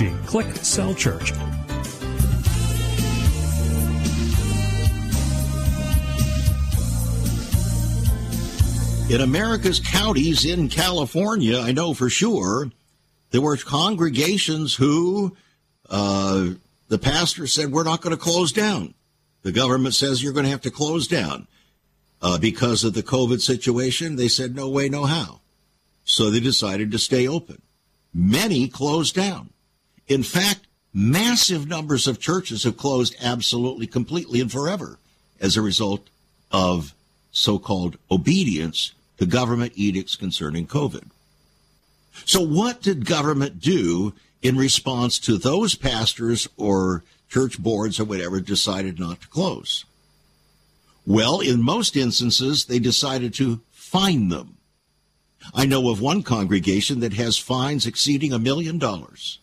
[0.25, 1.31] Click Cell Church.
[9.11, 12.71] In America's counties in California, I know for sure,
[13.31, 15.35] there were congregations who
[15.89, 16.51] uh,
[16.87, 18.93] the pastor said, We're not going to close down.
[19.41, 21.47] The government says you're going to have to close down
[22.21, 24.15] uh, because of the COVID situation.
[24.15, 25.41] They said, No way, no how.
[26.03, 27.61] So they decided to stay open.
[28.13, 29.51] Many closed down.
[30.07, 34.97] In fact, massive numbers of churches have closed absolutely, completely, and forever
[35.39, 36.09] as a result
[36.51, 36.93] of
[37.31, 41.05] so called obedience to government edicts concerning COVID.
[42.25, 48.41] So, what did government do in response to those pastors or church boards or whatever
[48.41, 49.85] decided not to close?
[51.05, 54.57] Well, in most instances, they decided to fine them.
[55.53, 59.39] I know of one congregation that has fines exceeding a million dollars.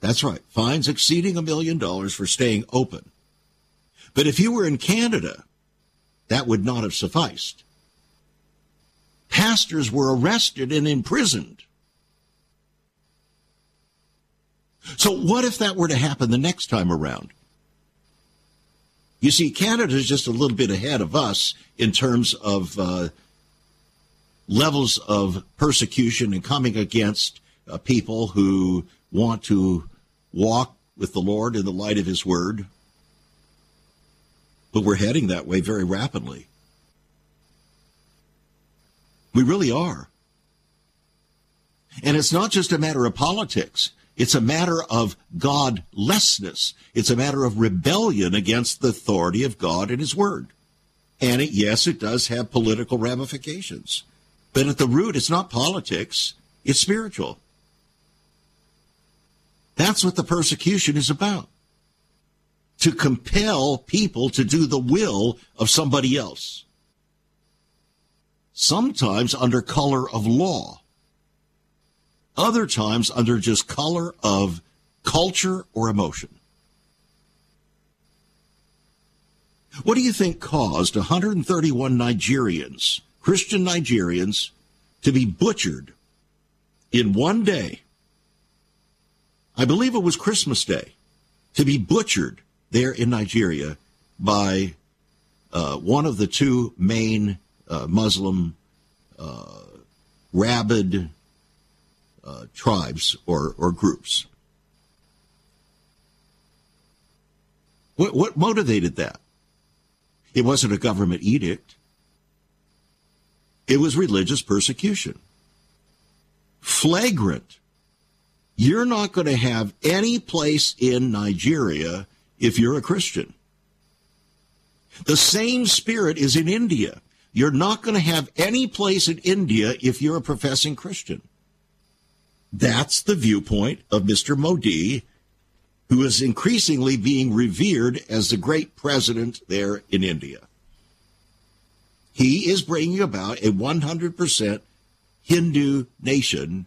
[0.00, 3.10] That's right, fines exceeding a million dollars for staying open.
[4.14, 5.44] But if you were in Canada,
[6.28, 7.64] that would not have sufficed.
[9.28, 11.62] Pastors were arrested and imprisoned.
[14.96, 17.30] So, what if that were to happen the next time around?
[19.20, 23.10] You see, Canada is just a little bit ahead of us in terms of uh,
[24.48, 29.89] levels of persecution and coming against uh, people who want to
[30.32, 32.66] walk with the Lord in the light of His Word.
[34.72, 36.46] But we're heading that way very rapidly.
[39.34, 40.08] We really are.
[42.02, 43.90] And it's not just a matter of politics.
[44.16, 46.74] It's a matter of godlessness.
[46.94, 50.48] It's a matter of rebellion against the authority of God and His Word.
[51.20, 54.04] And it, yes, it does have political ramifications.
[54.52, 57.38] But at the root, it's not politics, it's spiritual.
[59.80, 61.48] That's what the persecution is about.
[62.80, 66.66] To compel people to do the will of somebody else.
[68.52, 70.82] Sometimes under color of law.
[72.36, 74.60] Other times under just color of
[75.02, 76.28] culture or emotion.
[79.82, 84.50] What do you think caused 131 Nigerians Christian Nigerians
[85.00, 85.94] to be butchered
[86.92, 87.80] in one day.
[89.60, 90.94] I believe it was Christmas Day,
[91.52, 92.40] to be butchered
[92.70, 93.76] there in Nigeria
[94.18, 94.72] by
[95.52, 97.36] uh, one of the two main
[97.68, 98.56] uh, Muslim
[99.18, 99.60] uh,
[100.32, 101.10] rabid
[102.24, 104.24] uh, tribes or, or groups.
[107.96, 109.20] What, what motivated that?
[110.32, 111.74] It wasn't a government edict.
[113.66, 115.18] It was religious persecution.
[116.62, 117.58] Flagrant.
[118.60, 122.06] You're not going to have any place in Nigeria
[122.38, 123.32] if you're a Christian.
[125.06, 127.00] The same spirit is in India.
[127.32, 131.22] You're not going to have any place in India if you're a professing Christian.
[132.52, 134.36] That's the viewpoint of Mr.
[134.36, 135.04] Modi,
[135.88, 140.40] who is increasingly being revered as the great president there in India.
[142.12, 144.60] He is bringing about a 100%
[145.22, 146.66] Hindu nation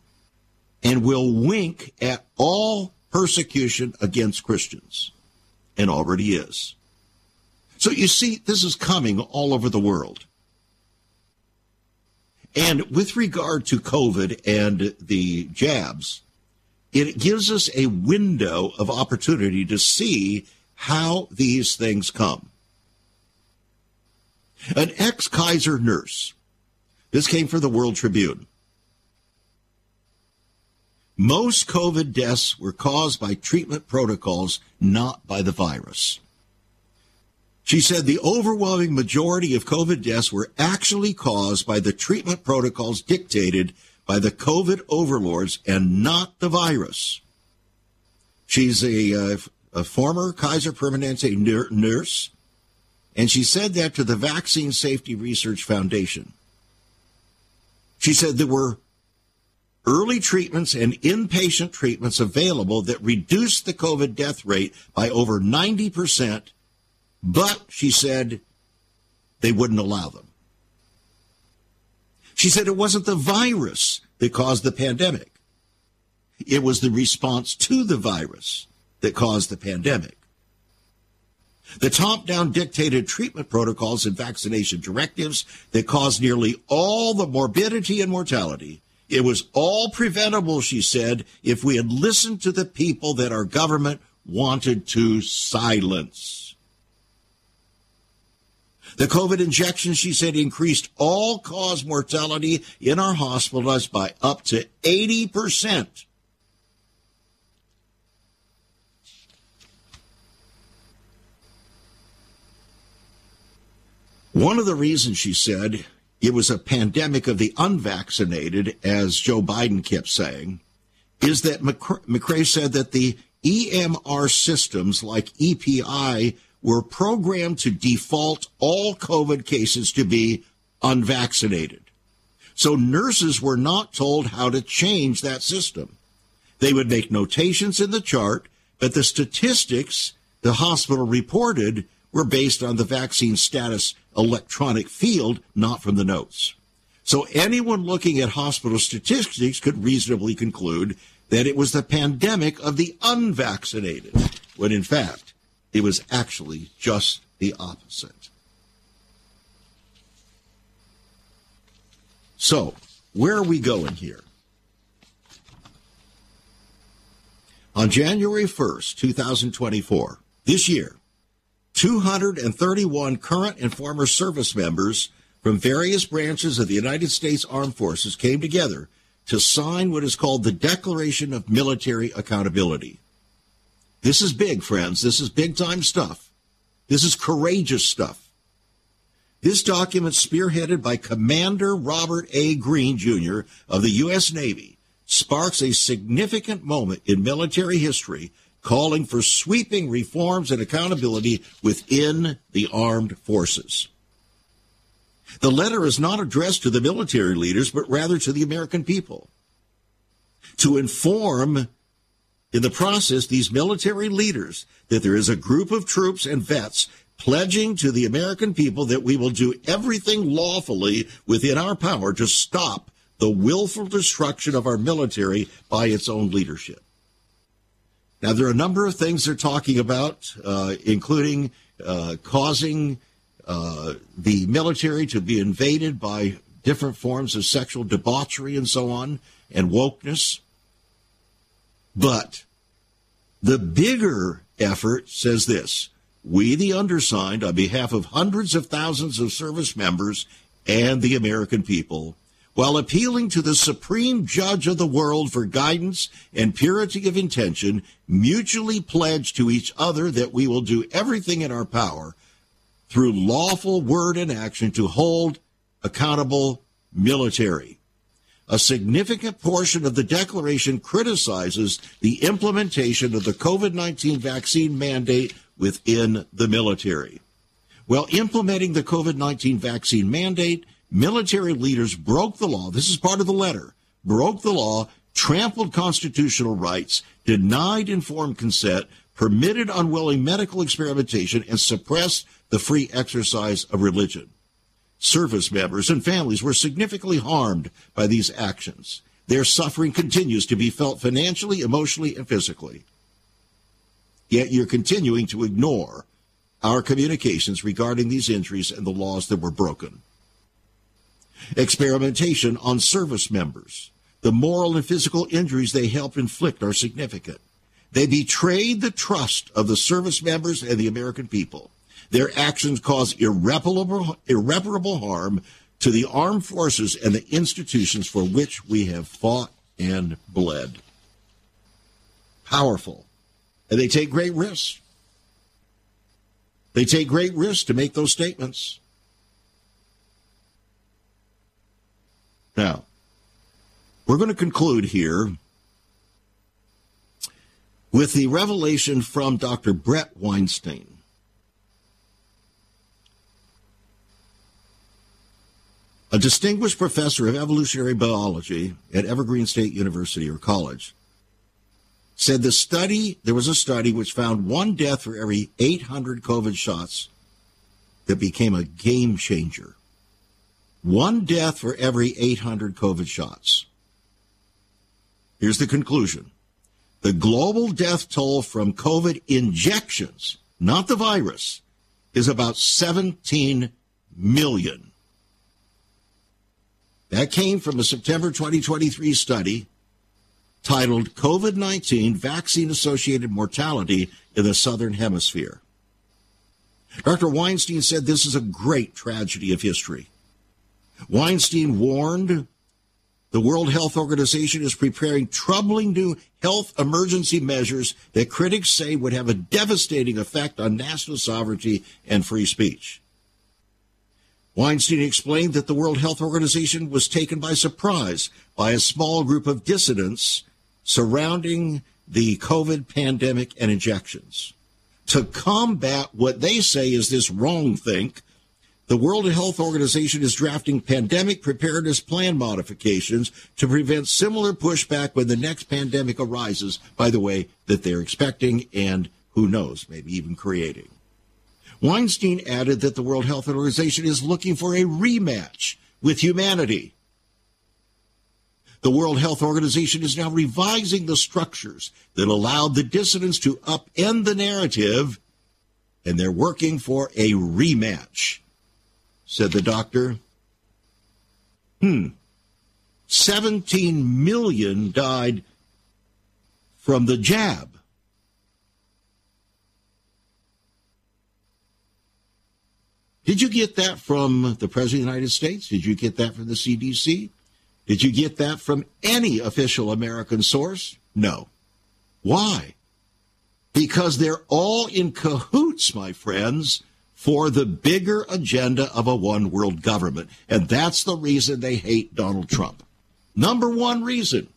[0.83, 5.11] and will wink at all persecution against Christians,
[5.77, 6.75] and already is.
[7.77, 10.25] So you see, this is coming all over the world.
[12.55, 16.21] And with regard to COVID and the jabs,
[16.91, 22.49] it gives us a window of opportunity to see how these things come.
[24.75, 26.33] An ex Kaiser nurse.
[27.11, 28.47] This came from the World Tribune.
[31.15, 36.19] Most COVID deaths were caused by treatment protocols, not by the virus.
[37.63, 43.01] She said the overwhelming majority of COVID deaths were actually caused by the treatment protocols
[43.01, 43.73] dictated
[44.05, 47.21] by the COVID overlords and not the virus.
[48.45, 49.37] She's a, uh,
[49.71, 51.37] a former Kaiser Permanente
[51.71, 52.29] nurse
[53.15, 56.33] and she said that to the Vaccine Safety Research Foundation.
[57.99, 58.79] She said there were
[59.85, 66.51] early treatments and inpatient treatments available that reduced the COVID death rate by over 90%,
[67.21, 68.41] but she said
[69.41, 70.27] they wouldn't allow them.
[72.35, 75.31] She said it wasn't the virus that caused the pandemic.
[76.45, 78.67] It was the response to the virus
[79.01, 80.17] that caused the pandemic.
[81.79, 88.01] The top down dictated treatment protocols and vaccination directives that caused nearly all the morbidity
[88.01, 88.82] and mortality.
[89.13, 93.45] It was all preventable, she said, if we had listened to the people that our
[93.45, 96.55] government wanted to silence.
[98.97, 104.65] The COVID injection, she said, increased all cause mortality in our hospitals by up to
[104.81, 106.05] 80%.
[114.31, 115.85] One of the reasons, she said,
[116.23, 120.61] it was a pandemic of the unvaccinated, as Joe Biden kept saying,
[121.21, 128.95] is that McCrae said that the EMR systems like Epic were programmed to default all
[128.95, 130.45] COVID cases to be
[130.81, 131.81] unvaccinated.
[132.55, 135.97] So nurses were not told how to change that system.
[136.59, 138.47] They would make notations in the chart,
[138.79, 145.81] but the statistics the hospital reported were based on the vaccine status electronic field, not
[145.81, 146.55] from the notes.
[147.03, 150.97] So anyone looking at hospital statistics could reasonably conclude
[151.29, 154.13] that it was the pandemic of the unvaccinated,
[154.55, 155.33] when in fact
[155.73, 158.29] it was actually just the opposite.
[162.37, 162.75] So,
[163.13, 164.19] where are we going here?
[167.75, 170.97] On January 1st, 2024, this year,
[171.73, 175.09] 231 current and former service members
[175.41, 178.89] from various branches of the United States Armed Forces came together
[179.25, 182.99] to sign what is called the Declaration of Military Accountability.
[184.01, 185.01] This is big, friends.
[185.01, 186.29] This is big time stuff.
[186.87, 188.29] This is courageous stuff.
[189.41, 192.55] This document, spearheaded by Commander Robert A.
[192.55, 193.41] Green, Jr.
[193.67, 194.31] of the U.S.
[194.31, 198.31] Navy, sparks a significant moment in military history
[198.63, 203.89] calling for sweeping reforms and accountability within the armed forces.
[205.41, 209.29] The letter is not addressed to the military leaders, but rather to the American people.
[210.57, 211.67] To inform
[212.51, 216.87] in the process these military leaders that there is a group of troops and vets
[217.17, 222.27] pledging to the American people that we will do everything lawfully within our power to
[222.27, 226.83] stop the willful destruction of our military by its own leadership.
[228.23, 231.51] Now, there are a number of things they're talking about, uh, including
[231.85, 232.99] uh, causing
[233.45, 239.19] uh, the military to be invaded by different forms of sexual debauchery and so on,
[239.51, 240.39] and wokeness.
[241.97, 242.45] But
[243.41, 245.89] the bigger effort says this
[246.23, 250.25] we, the undersigned, on behalf of hundreds of thousands of service members
[250.65, 252.15] and the American people,
[252.53, 257.81] while appealing to the supreme judge of the world for guidance and purity of intention,
[258.07, 262.15] mutually pledge to each other that we will do everything in our power
[262.89, 265.39] through lawful word and action to hold
[265.83, 266.61] accountable
[266.93, 267.79] military.
[268.47, 275.33] A significant portion of the declaration criticizes the implementation of the COVID 19 vaccine mandate
[275.57, 277.19] within the military.
[277.87, 282.69] Well, implementing the COVID 19 vaccine mandate, military leaders broke the law.
[282.69, 283.73] This is part of the letter.
[284.05, 288.85] Broke the law, trampled constitutional rights, denied informed consent,
[289.15, 294.29] permitted unwilling medical experimentation, and suppressed the free exercise of religion.
[294.99, 299.01] Service members and families were significantly harmed by these actions.
[299.27, 302.83] Their suffering continues to be felt financially, emotionally, and physically.
[304.29, 306.05] Yet you're continuing to ignore
[306.61, 310.01] our communications regarding these injuries and the laws that were broken.
[311.55, 313.91] Experimentation on service members.
[314.21, 317.39] The moral and physical injuries they help inflict are significant.
[317.91, 321.69] They betrayed the trust of the service members and the American people.
[322.09, 325.41] Their actions cause irreparable, irreparable harm
[325.79, 330.77] to the armed forces and the institutions for which we have fought and bled.
[332.45, 333.05] Powerful.
[333.69, 334.79] And they take great risks.
[336.73, 338.79] They take great risks to make those statements.
[342.55, 342.83] Now,
[344.05, 345.31] we're going to conclude here
[347.91, 349.73] with the revelation from Dr.
[349.73, 350.87] Bret Weinstein.
[356.11, 360.93] A distinguished professor of evolutionary biology at Evergreen State University or college
[362.15, 366.55] said the study, there was a study which found one death for every 800 COVID
[366.55, 367.09] shots
[368.05, 369.75] that became a game changer.
[370.83, 373.65] One death for every 800 COVID shots.
[375.39, 376.31] Here's the conclusion.
[377.01, 381.61] The global death toll from COVID injections, not the virus,
[382.13, 383.71] is about 17
[384.15, 384.91] million.
[387.09, 389.67] That came from a September 2023 study
[390.63, 395.61] titled COVID 19 Vaccine Associated Mortality in the Southern Hemisphere.
[397.03, 397.27] Dr.
[397.27, 400.07] Weinstein said this is a great tragedy of history.
[401.09, 402.47] Weinstein warned
[403.31, 409.13] the World Health Organization is preparing troubling new health emergency measures that critics say would
[409.13, 413.01] have a devastating effect on national sovereignty and free speech.
[414.55, 419.47] Weinstein explained that the World Health Organization was taken by surprise by a small group
[419.47, 420.43] of dissidents
[420.83, 424.53] surrounding the COVID pandemic and injections.
[425.07, 428.21] to combat what they say is this wrong think.
[428.87, 435.27] The World Health Organization is drafting pandemic preparedness plan modifications to prevent similar pushback when
[435.27, 440.35] the next pandemic arises, by the way, that they're expecting and who knows, maybe even
[440.35, 440.89] creating.
[441.81, 446.93] Weinstein added that the World Health Organization is looking for a rematch with humanity.
[448.81, 454.25] The World Health Organization is now revising the structures that allowed the dissidents to upend
[454.25, 455.21] the narrative,
[456.05, 458.39] and they're working for a rematch,
[459.33, 460.17] said the doctor.
[461.81, 462.09] Hmm.
[463.07, 465.43] 17 million died
[466.77, 467.79] from the jab.
[473.25, 475.67] Did you get that from the President of the United States?
[475.67, 477.31] Did you get that from the CDC?
[477.87, 480.99] Did you get that from any official American source?
[481.15, 481.47] No.
[482.21, 482.75] Why?
[483.73, 486.83] Because they're all in cahoots, my friends,
[487.23, 490.29] for the bigger agenda of a one world government.
[490.49, 492.83] And that's the reason they hate Donald Trump.
[493.33, 494.49] Number one reason.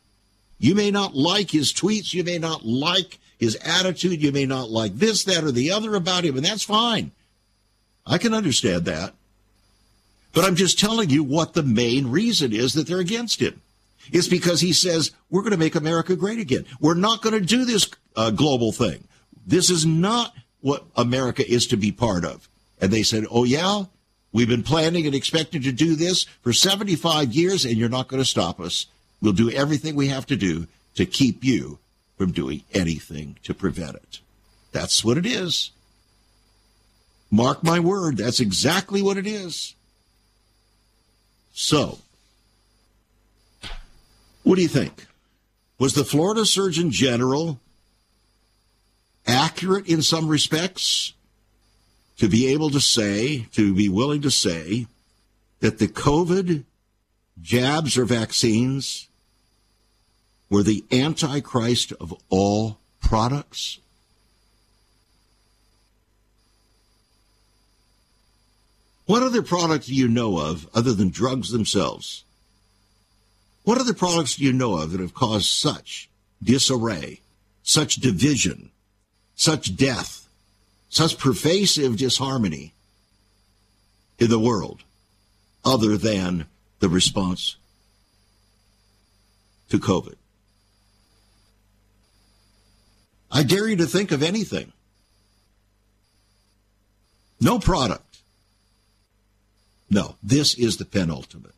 [0.59, 2.13] You may not like his tweets.
[2.13, 4.21] You may not like his attitude.
[4.21, 7.13] You may not like this, that, or the other about him, and that's fine.
[8.05, 9.15] I can understand that.
[10.33, 13.63] But I'm just telling you what the main reason is that they're against him.
[14.11, 16.67] It's because he says, we're going to make America great again.
[16.81, 19.05] We're not going to do this uh, global thing.
[19.47, 22.49] This is not what America is to be part of.
[22.81, 23.85] And they said, oh, yeah,
[24.33, 28.23] we've been planning and expecting to do this for 75 years, and you're not going
[28.23, 28.87] to stop us.
[29.21, 31.79] We'll do everything we have to do to keep you
[32.19, 34.21] from doing anything to prevent it.
[34.73, 35.71] That's what it is.
[37.31, 39.75] Mark my word, that's exactly what it is.
[41.53, 41.99] So,
[44.43, 45.07] what do you think?
[45.79, 47.59] Was the Florida Surgeon General
[49.27, 51.13] accurate in some respects
[52.19, 54.87] to be able to say, to be willing to say,
[55.61, 56.65] that the COVID
[57.41, 59.09] jabs or vaccines
[60.49, 63.79] were the antichrist of all products?
[69.07, 72.25] What other products do you know of other than drugs themselves?
[73.63, 76.09] What other products do you know of that have caused such
[76.43, 77.21] disarray,
[77.63, 78.71] such division,
[79.35, 80.26] such death,
[80.89, 82.73] such pervasive disharmony
[84.19, 84.83] in the world
[85.65, 86.47] other than
[86.81, 87.57] the response
[89.69, 90.17] to COVID?
[93.31, 94.73] I dare you to think of anything.
[97.41, 98.07] No product
[99.91, 101.55] no, this is the penultimate.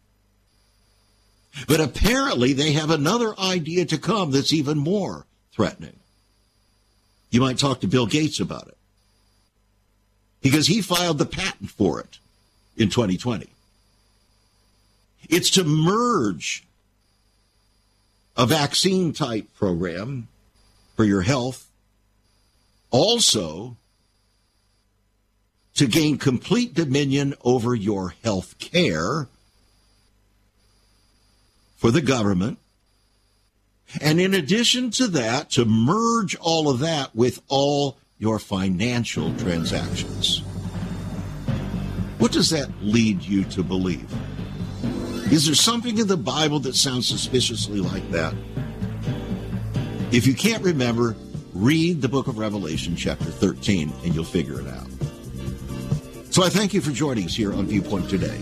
[1.66, 5.98] But apparently they have another idea to come that's even more threatening.
[7.30, 8.77] You might talk to Bill Gates about it.
[10.40, 12.18] Because he filed the patent for it
[12.76, 13.46] in 2020.
[15.28, 16.64] It's to merge
[18.36, 20.28] a vaccine type program
[20.96, 21.68] for your health
[22.90, 23.76] also
[25.74, 29.28] to gain complete dominion over your health care
[31.76, 32.58] for the government.
[34.00, 40.38] And in addition to that, to merge all of that with all your financial transactions.
[42.18, 44.12] What does that lead you to believe?
[45.32, 48.34] Is there something in the Bible that sounds suspiciously like that?
[50.10, 51.14] If you can't remember,
[51.52, 54.86] read the book of Revelation, chapter 13, and you'll figure it out.
[56.30, 58.40] So I thank you for joining us here on Viewpoint today.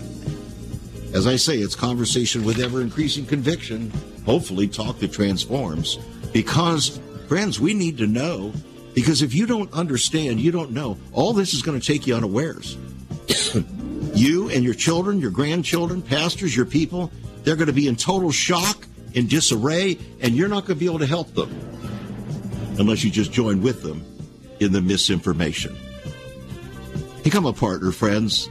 [1.13, 3.91] As I say, it's conversation with ever increasing conviction,
[4.25, 5.97] hopefully, talk that transforms.
[6.33, 8.53] Because, friends, we need to know.
[8.97, 12.15] Because if you don't understand, you don't know, all this is going to take you
[12.15, 12.79] unawares.
[14.15, 17.11] you and your children, your grandchildren, pastors, your people,
[17.43, 20.87] they're going to be in total shock and disarray, and you're not going to be
[20.87, 21.55] able to help them
[22.79, 24.03] unless you just join with them
[24.59, 25.77] in the misinformation.
[27.23, 28.49] Become a partner, friends.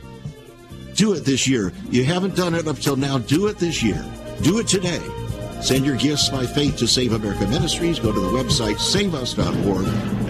[0.95, 1.73] Do it this year.
[1.91, 3.19] You haven't done it up till now.
[3.19, 4.01] Do it this year.
[4.43, 5.03] Do it today.
[5.61, 7.99] Send your gifts by faith to Save America Ministries.
[7.99, 10.26] Go to the website saveus.org